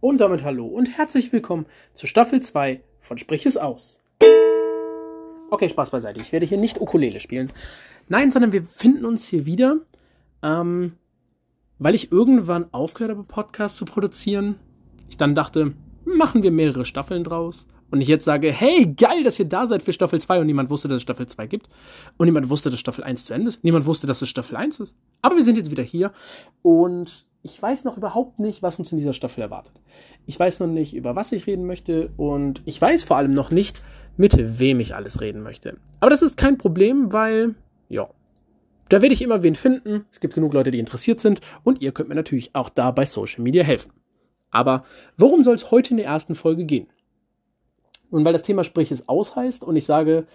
[0.00, 3.98] Und damit hallo und herzlich willkommen zu Staffel 2 von Sprich es aus.
[5.48, 6.20] Okay, Spaß beiseite.
[6.20, 7.50] Ich werde hier nicht Ukulele spielen.
[8.06, 9.78] Nein, sondern wir finden uns hier wieder,
[10.42, 10.92] ähm,
[11.78, 14.56] weil ich irgendwann aufgehört habe, Podcasts zu produzieren.
[15.08, 15.72] Ich dann dachte,
[16.04, 17.66] machen wir mehrere Staffeln draus.
[17.90, 20.68] Und ich jetzt sage, hey, geil, dass ihr da seid für Staffel 2 und niemand
[20.68, 21.70] wusste, dass es Staffel 2 gibt.
[22.18, 23.64] Und niemand wusste, dass Staffel 1 zu Ende ist.
[23.64, 24.94] Niemand wusste, dass es Staffel 1 ist.
[25.22, 26.12] Aber wir sind jetzt wieder hier
[26.60, 29.80] und ich weiß noch überhaupt nicht, was uns in dieser Staffel erwartet.
[30.26, 33.52] Ich weiß noch nicht, über was ich reden möchte und ich weiß vor allem noch
[33.52, 33.82] nicht,
[34.16, 35.76] mit wem ich alles reden möchte.
[36.00, 37.54] Aber das ist kein Problem, weil,
[37.88, 38.08] ja,
[38.88, 40.06] da werde ich immer wen finden.
[40.10, 43.06] Es gibt genug Leute, die interessiert sind und ihr könnt mir natürlich auch da bei
[43.06, 43.92] Social Media helfen.
[44.50, 44.84] Aber
[45.16, 46.88] worum soll es heute in der ersten Folge gehen?
[48.10, 50.26] Und weil das Thema Sprich es aus heißt und ich sage,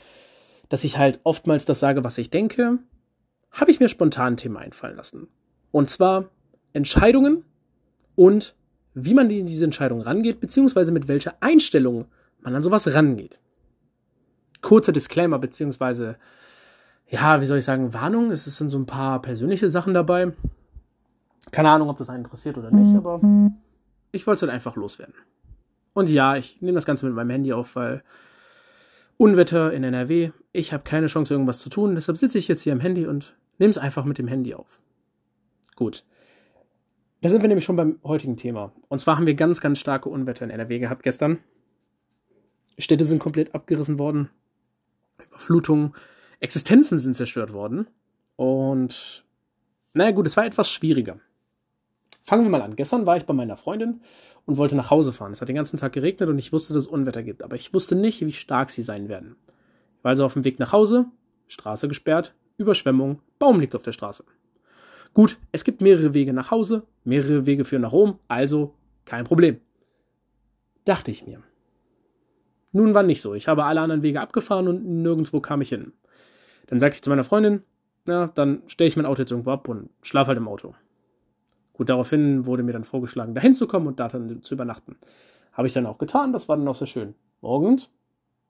[0.70, 2.80] dass ich halt oftmals das sage, was ich denke,
[3.52, 5.28] habe ich mir spontan ein Thema einfallen lassen.
[5.72, 6.30] Und zwar
[6.74, 7.44] Entscheidungen
[8.16, 8.56] und
[8.94, 12.06] wie man in diese Entscheidung rangeht, beziehungsweise mit welcher Einstellung
[12.42, 13.40] man an sowas rangeht.
[14.62, 16.18] Kurzer Disclaimer, beziehungsweise,
[17.08, 18.32] ja, wie soll ich sagen, Warnung.
[18.32, 20.34] Es sind so ein paar persönliche Sachen dabei.
[21.52, 23.20] Keine Ahnung, ob das einen interessiert oder nicht, aber
[24.12, 25.16] ich wollte es halt einfach loswerden.
[25.94, 28.04] Und ja, ich nehme das Ganze mit meinem Handy auf, weil
[29.18, 31.96] Unwetter in NRW, ich habe keine Chance, irgendwas zu tun.
[31.96, 34.80] Deshalb sitze ich jetzt hier am Handy und nehme es einfach mit dem Handy auf.
[35.76, 36.04] Gut.
[37.22, 38.74] Da sind wir nämlich schon beim heutigen Thema.
[38.90, 41.40] Und zwar haben wir ganz, ganz starke Unwetter in NRW gehabt gestern.
[42.80, 44.30] Städte sind komplett abgerissen worden.
[45.28, 45.94] Überflutungen,
[46.40, 47.88] Existenzen sind zerstört worden.
[48.38, 49.24] Und
[49.94, 51.20] naja gut, es war etwas schwieriger.
[52.24, 52.76] Fangen wir mal an.
[52.76, 54.02] Gestern war ich bei meiner Freundin
[54.46, 55.32] und wollte nach Hause fahren.
[55.32, 57.44] Es hat den ganzen Tag geregnet und ich wusste, dass es Unwetter gibt.
[57.44, 59.36] Aber ich wusste nicht, wie stark sie sein werden.
[59.98, 61.06] Ich war also auf dem Weg nach Hause,
[61.48, 64.24] Straße gesperrt, Überschwemmung, Baum liegt auf der Straße.
[65.14, 68.74] Gut, es gibt mehrere Wege nach Hause, mehrere Wege führen nach Rom, also
[69.06, 69.60] kein Problem.
[70.86, 71.42] Dachte ich mir.
[72.72, 73.34] Nun war nicht so.
[73.34, 75.92] Ich habe alle anderen Wege abgefahren und nirgendwo kam ich hin.
[76.68, 77.64] Dann sagte ich zu meiner Freundin,
[78.06, 80.74] na, dann stelle ich mein Auto jetzt irgendwo ab und schlafe halt im Auto.
[81.74, 84.96] Gut, daraufhin wurde mir dann vorgeschlagen, dahin zu kommen und da dann zu übernachten.
[85.52, 87.16] Habe ich dann auch getan, das war dann auch sehr schön.
[87.42, 87.90] Morgens,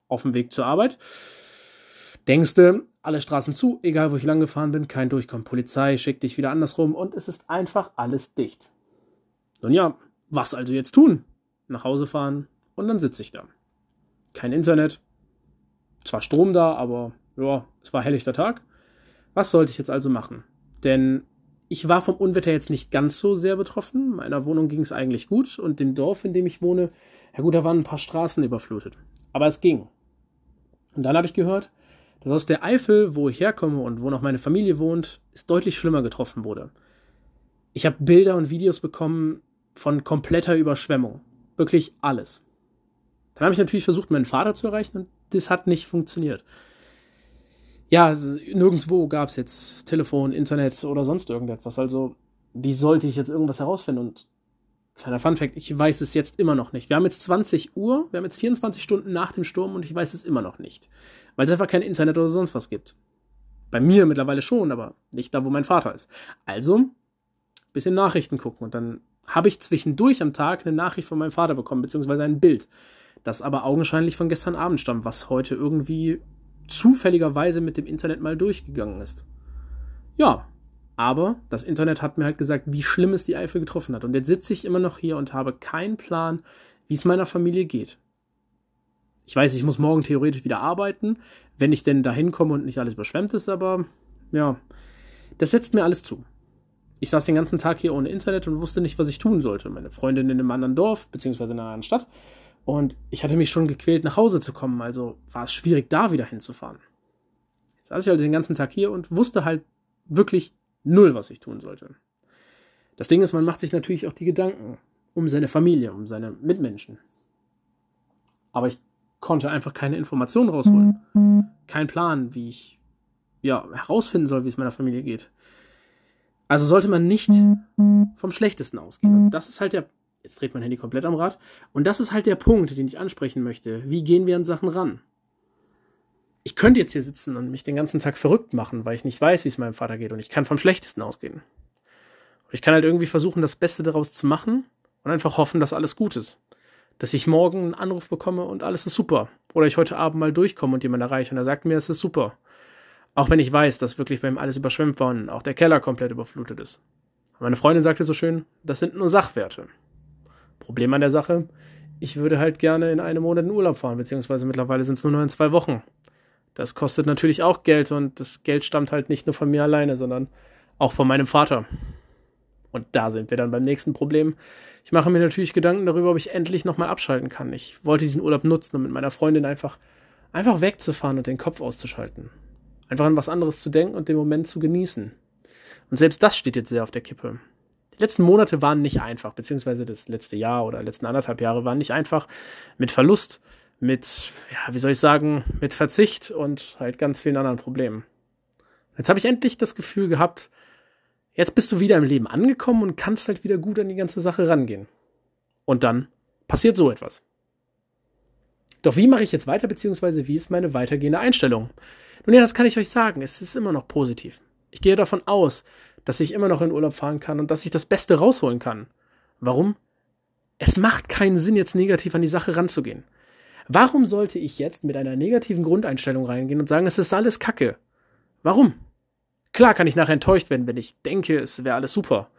[0.08, 1.00] auf dem Weg zur Arbeit,
[2.28, 5.44] denkst du, alle Straßen zu, egal wo ich lang gefahren bin, kein Durchkommen.
[5.44, 8.70] Polizei schickt dich wieder andersrum und es ist einfach alles dicht.
[9.62, 9.98] Nun ja,
[10.30, 11.24] was also jetzt tun?
[11.68, 13.46] Nach Hause fahren und dann sitze ich da.
[14.34, 15.02] Kein Internet,
[16.04, 18.62] zwar Strom da, aber ja, es war helllichter Tag.
[19.34, 20.44] Was sollte ich jetzt also machen?
[20.84, 21.24] Denn
[21.70, 24.16] ich war vom Unwetter jetzt nicht ganz so sehr betroffen.
[24.16, 26.90] Meiner Wohnung ging es eigentlich gut und dem Dorf, in dem ich wohne,
[27.36, 28.98] ja gut, da waren ein paar Straßen überflutet.
[29.32, 29.88] Aber es ging.
[30.96, 31.72] Und dann habe ich gehört,
[32.22, 35.78] dass aus der Eifel, wo ich herkomme und wo noch meine Familie wohnt, es deutlich
[35.78, 36.70] schlimmer getroffen wurde.
[37.74, 39.42] Ich habe Bilder und Videos bekommen
[39.74, 41.22] von kompletter Überschwemmung.
[41.58, 42.42] Wirklich alles.
[43.34, 46.44] Dann habe ich natürlich versucht, meinen Vater zu erreichen und das hat nicht funktioniert.
[47.90, 48.16] Ja,
[48.54, 51.78] nirgendwo gab es jetzt Telefon, Internet oder sonst irgendetwas.
[51.78, 52.16] Also,
[52.54, 54.00] wie sollte ich jetzt irgendwas herausfinden?
[54.00, 54.28] Und
[54.96, 56.90] kleiner Funfact, ich weiß es jetzt immer noch nicht.
[56.90, 59.96] Wir haben jetzt 20 Uhr, wir haben jetzt 24 Stunden nach dem Sturm und ich
[59.96, 60.90] weiß es immer noch nicht
[61.36, 62.96] weil es einfach kein Internet oder sonst was gibt.
[63.70, 66.10] Bei mir mittlerweile schon, aber nicht da, wo mein Vater ist.
[66.46, 66.90] Also,
[67.74, 71.56] bisschen Nachrichten gucken und dann habe ich zwischendurch am Tag eine Nachricht von meinem Vater
[71.56, 72.68] bekommen, beziehungsweise ein Bild,
[73.24, 76.22] das aber augenscheinlich von gestern Abend stammt, was heute irgendwie
[76.68, 79.26] zufälligerweise mit dem Internet mal durchgegangen ist.
[80.18, 80.48] Ja,
[81.02, 84.04] aber das Internet hat mir halt gesagt, wie schlimm es die Eifel getroffen hat.
[84.04, 86.44] Und jetzt sitze ich immer noch hier und habe keinen Plan,
[86.88, 87.98] wie es meiner Familie geht.
[89.26, 91.18] Ich weiß, ich muss morgen theoretisch wieder arbeiten,
[91.58, 93.86] wenn ich denn da hinkomme und nicht alles überschwemmt ist, aber
[94.32, 94.58] ja,
[95.40, 96.24] das setzt mir alles zu.
[97.00, 99.72] Ich saß den ganzen Tag hier ohne Internet und wusste nicht, was ich tun sollte.
[99.72, 102.06] Meine Freundin in einem anderen Dorf, beziehungsweise in einer anderen Stadt.
[102.64, 106.12] Und ich hatte mich schon gequält, nach Hause zu kommen, also war es schwierig, da
[106.12, 106.78] wieder hinzufahren.
[107.78, 109.64] Jetzt saß ich also den ganzen Tag hier und wusste halt
[110.06, 110.54] wirklich
[110.84, 111.96] null, was ich tun sollte.
[112.98, 114.78] Das Ding ist, man macht sich natürlich auch die Gedanken
[115.14, 117.00] um seine Familie, um seine Mitmenschen.
[118.52, 118.80] Aber ich
[119.20, 121.00] konnte einfach keine Informationen rausholen.
[121.68, 122.80] Kein Plan, wie ich
[123.42, 125.32] ja, herausfinden soll, wie es meiner Familie geht.
[126.48, 127.32] Also sollte man nicht
[128.16, 129.26] vom Schlechtesten ausgehen.
[129.26, 129.90] Und das ist halt der,
[130.22, 131.40] jetzt dreht mein Handy komplett am Rad,
[131.72, 133.90] und das ist halt der Punkt, den ich ansprechen möchte.
[133.90, 135.02] Wie gehen wir an Sachen ran?
[136.44, 139.22] Ich könnte jetzt hier sitzen und mich den ganzen Tag verrückt machen, weil ich nicht
[139.22, 141.36] weiß, wie es meinem Vater geht und ich kann vom Schlechtesten ausgehen.
[141.36, 144.66] Und ich kann halt irgendwie versuchen, das Beste daraus zu machen
[145.04, 146.40] und einfach hoffen, dass alles gut ist
[147.02, 149.28] dass ich morgen einen Anruf bekomme und alles ist super.
[149.56, 152.00] Oder ich heute Abend mal durchkomme und jemand erreiche und er sagt mir, es ist
[152.00, 152.38] super.
[153.16, 155.80] Auch wenn ich weiß, dass wirklich bei ihm alles überschwemmt war und auch der Keller
[155.80, 156.80] komplett überflutet ist.
[157.40, 159.68] Meine Freundin sagte so schön, das sind nur Sachwerte.
[160.60, 161.48] Problem an der Sache,
[162.00, 165.12] ich würde halt gerne in einem Monat in Urlaub fahren, beziehungsweise mittlerweile sind es nur
[165.12, 165.82] noch in zwei Wochen.
[166.54, 169.98] Das kostet natürlich auch Geld und das Geld stammt halt nicht nur von mir alleine,
[169.98, 170.28] sondern
[170.78, 171.66] auch von meinem Vater.
[172.72, 174.36] Und da sind wir dann beim nächsten Problem.
[174.84, 177.54] Ich mache mir natürlich Gedanken darüber, ob ich endlich nochmal abschalten kann.
[177.54, 179.78] Ich wollte diesen Urlaub nutzen, um mit meiner Freundin einfach,
[180.32, 182.30] einfach wegzufahren und den Kopf auszuschalten.
[182.88, 185.12] Einfach an was anderes zu denken und den Moment zu genießen.
[185.90, 187.40] Und selbst das steht jetzt sehr auf der Kippe
[188.02, 191.92] letzten Monate waren nicht einfach, beziehungsweise das letzte Jahr oder letzten anderthalb Jahre waren nicht
[191.92, 192.28] einfach
[192.78, 193.40] mit Verlust,
[193.82, 198.06] mit, ja, wie soll ich sagen, mit Verzicht und halt ganz vielen anderen Problemen.
[198.98, 200.52] Jetzt habe ich endlich das Gefühl gehabt,
[201.34, 204.22] jetzt bist du wieder im Leben angekommen und kannst halt wieder gut an die ganze
[204.22, 204.88] Sache rangehen.
[205.66, 206.08] Und dann
[206.48, 207.24] passiert so etwas.
[208.84, 211.72] Doch wie mache ich jetzt weiter, beziehungsweise wie ist meine weitergehende Einstellung?
[212.26, 214.42] Nun ja, das kann ich euch sagen, es ist immer noch positiv.
[214.70, 215.64] Ich gehe davon aus,
[216.06, 218.88] dass ich immer noch in Urlaub fahren kann und dass ich das Beste rausholen kann.
[219.40, 219.76] Warum?
[220.60, 223.04] Es macht keinen Sinn, jetzt negativ an die Sache ranzugehen.
[223.68, 227.78] Warum sollte ich jetzt mit einer negativen Grundeinstellung reingehen und sagen, es ist alles Kacke?
[228.44, 228.74] Warum?
[229.54, 232.30] Klar kann ich nachher enttäuscht werden, wenn ich denke, es wäre alles super.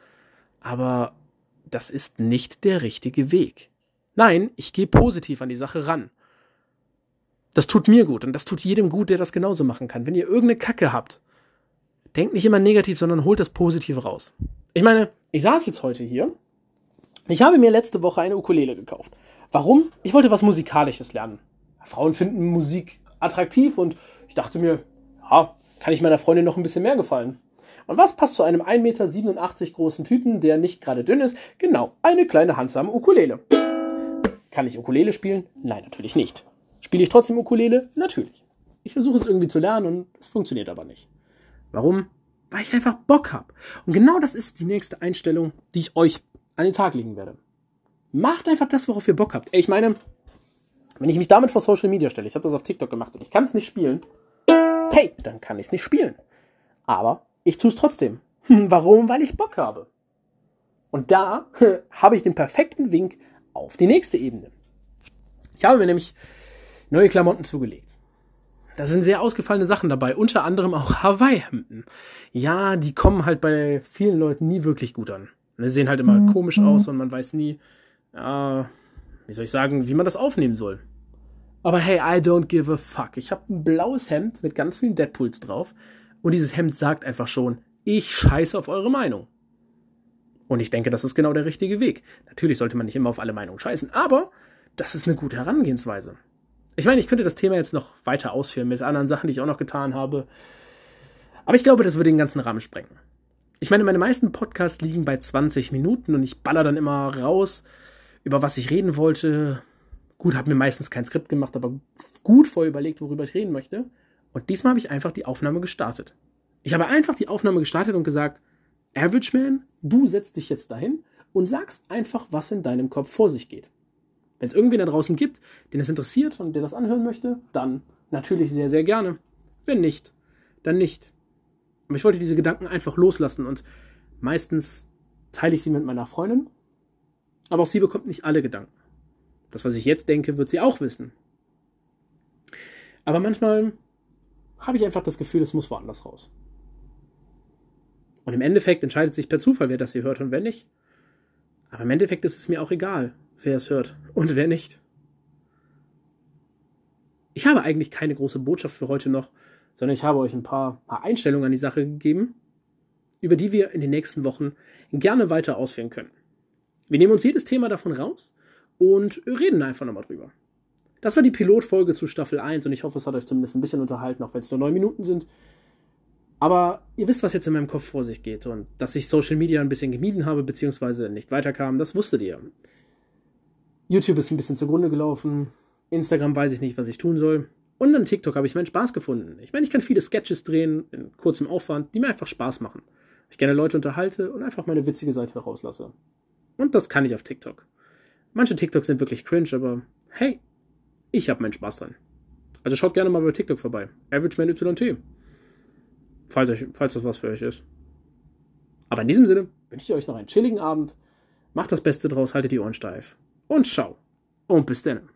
[0.61, 1.13] Aber
[1.71, 3.71] das ist nicht der richtige Weg.
[4.15, 6.11] Nein, ich gehe positiv an die Sache ran.
[7.55, 10.07] Das tut mir gut und das tut jedem gut, der das genauso machen kann.
[10.07, 11.21] Wenn ihr irgendeine Kacke habt,
[12.17, 14.35] denkt nicht immer negativ, sondern holt das Positive raus.
[14.75, 16.33] Ich meine, ich saß jetzt heute hier.
[17.29, 19.13] Ich habe mir letzte Woche eine Ukulele gekauft.
[19.53, 19.93] Warum?
[20.03, 21.39] Ich wollte was Musikalisches lernen.
[21.85, 23.97] Frauen finden Musik attraktiv und
[24.27, 24.83] ich dachte mir,
[25.31, 27.39] ja, kann ich meiner Freundin noch ein bisschen mehr gefallen.
[27.87, 31.37] Und was passt zu einem 1,87 Meter großen Typen, der nicht gerade dünn ist?
[31.59, 33.41] Genau, eine kleine handsame Ukulele.
[34.51, 35.45] Kann ich Ukulele spielen?
[35.63, 36.47] Nein, natürlich nicht.
[36.81, 37.91] Spiele ich trotzdem Ukulele?
[37.95, 38.45] Natürlich.
[38.85, 41.09] Ich versuche es irgendwie zu lernen und es funktioniert aber nicht.
[41.73, 42.07] Warum?
[42.51, 43.53] Weil ich einfach Bock habe.
[43.85, 46.23] Und genau das ist die nächste Einstellung, die ich euch
[46.57, 47.37] an den Tag legen werde.
[48.13, 49.49] Macht einfach das, worauf ihr Bock habt.
[49.53, 49.95] Ey, ich meine,
[50.99, 53.23] wenn ich mich damit vor Social Media stelle, ich habe das auf TikTok gemacht und
[53.23, 54.03] ich kann es nicht spielen,
[54.93, 56.15] hey, dann kann ich es nicht spielen.
[56.87, 58.21] Aber ich tue es trotzdem.
[58.49, 59.09] Warum?
[59.09, 59.87] Weil ich Bock habe.
[60.91, 61.47] Und da
[61.91, 63.17] habe ich den perfekten Wink
[63.55, 64.51] auf die nächste Ebene.
[65.57, 66.15] Ich habe mir nämlich
[66.91, 67.95] neue Klamotten zugelegt.
[68.77, 71.85] Da sind sehr ausgefallene Sachen dabei, unter anderem auch Hawaii-Hemden.
[72.33, 75.29] Ja, die kommen halt bei vielen Leuten nie wirklich gut an.
[75.59, 76.33] Die sehen halt immer mhm.
[76.33, 77.59] komisch aus und man weiß nie,
[78.15, 78.65] äh,
[79.27, 80.81] wie soll ich sagen, wie man das aufnehmen soll.
[81.63, 83.17] Aber hey, I don't give a fuck.
[83.17, 85.75] Ich habe ein blaues Hemd mit ganz vielen Deadpools drauf
[86.23, 89.29] und dieses Hemd sagt einfach schon, ich scheiße auf eure Meinung.
[90.49, 92.03] Und ich denke, das ist genau der richtige Weg.
[92.27, 94.31] Natürlich sollte man nicht immer auf alle Meinungen scheißen, aber
[94.77, 96.17] das ist eine gute Herangehensweise.
[96.77, 99.41] Ich meine, ich könnte das Thema jetzt noch weiter ausführen mit anderen Sachen, die ich
[99.41, 100.27] auch noch getan habe.
[101.45, 102.99] Aber ich glaube, das würde den ganzen Rahmen sprengen.
[103.61, 107.63] Ich meine, meine meisten Podcasts liegen bei 20 Minuten und ich baller dann immer raus,
[108.25, 109.63] über was ich reden wollte.
[110.19, 111.73] Gut, habe mir meistens kein Skript gemacht, aber
[112.23, 113.85] gut vorher überlegt, worüber ich reden möchte.
[114.33, 116.15] Und diesmal habe ich einfach die Aufnahme gestartet.
[116.63, 118.41] Ich habe einfach die Aufnahme gestartet und gesagt,
[118.95, 121.03] Average Man, du setzt dich jetzt dahin
[121.33, 123.71] und sagst einfach, was in deinem Kopf vor sich geht.
[124.39, 125.41] Wenn es irgendwen da draußen gibt,
[125.73, 129.19] den es interessiert und der das anhören möchte, dann natürlich sehr, sehr gerne.
[129.67, 130.13] Wenn nicht,
[130.63, 131.13] dann nicht.
[131.89, 133.63] Aber ich wollte diese Gedanken einfach loslassen und
[134.21, 134.89] meistens
[135.33, 136.49] teile ich sie mit meiner Freundin,
[137.53, 138.73] aber auch sie bekommt nicht alle Gedanken.
[139.51, 141.13] Das, was ich jetzt denke, wird sie auch wissen.
[143.05, 143.73] Aber manchmal
[144.59, 146.31] habe ich einfach das Gefühl, es muss woanders raus.
[148.25, 150.71] Und im Endeffekt entscheidet sich per Zufall, wer das hier hört und wer nicht.
[151.71, 154.81] Aber im Endeffekt ist es mir auch egal wer es hört und wer nicht.
[157.35, 159.31] Ich habe eigentlich keine große Botschaft für heute noch,
[159.75, 162.35] sondern ich habe euch ein paar, paar Einstellungen an die Sache gegeben,
[163.21, 164.53] über die wir in den nächsten Wochen
[164.93, 166.11] gerne weiter ausführen können.
[166.93, 168.35] Wir nehmen uns jedes Thema davon raus
[168.77, 170.31] und reden einfach nochmal drüber.
[171.01, 173.63] Das war die Pilotfolge zu Staffel 1 und ich hoffe, es hat euch zumindest ein
[173.63, 175.25] bisschen unterhalten, auch wenn es nur neun Minuten sind.
[176.39, 179.37] Aber ihr wisst, was jetzt in meinem Kopf vor sich geht und dass ich Social
[179.37, 182.39] Media ein bisschen gemieden habe, beziehungsweise nicht weiterkam, das wusstet ihr.
[183.89, 185.47] YouTube ist ein bisschen zugrunde gelaufen.
[185.89, 187.49] Instagram weiß ich nicht, was ich tun soll.
[187.79, 189.39] Und an TikTok habe ich meinen Spaß gefunden.
[189.41, 192.83] Ich meine, ich kann viele Sketches drehen in kurzem Aufwand, die mir einfach Spaß machen.
[193.31, 195.91] Ich gerne Leute unterhalte und einfach meine witzige Seite rauslasse.
[196.63, 197.67] Und das kann ich auf TikTok.
[198.35, 200.39] Manche TikToks sind wirklich cringe, aber hey,
[201.11, 201.97] ich habe meinen Spaß dran.
[202.63, 203.89] Also schaut gerne mal bei TikTok vorbei.
[204.13, 204.97] AverageMan YT.
[206.29, 207.65] Falls, euch, falls das was für euch ist.
[208.91, 210.97] Aber in diesem Sinne wünsche ich euch noch einen chilligen Abend.
[211.53, 213.17] Macht das Beste draus, haltet die Ohren steif
[213.49, 213.99] und ciao.
[214.47, 215.09] Und bis dann.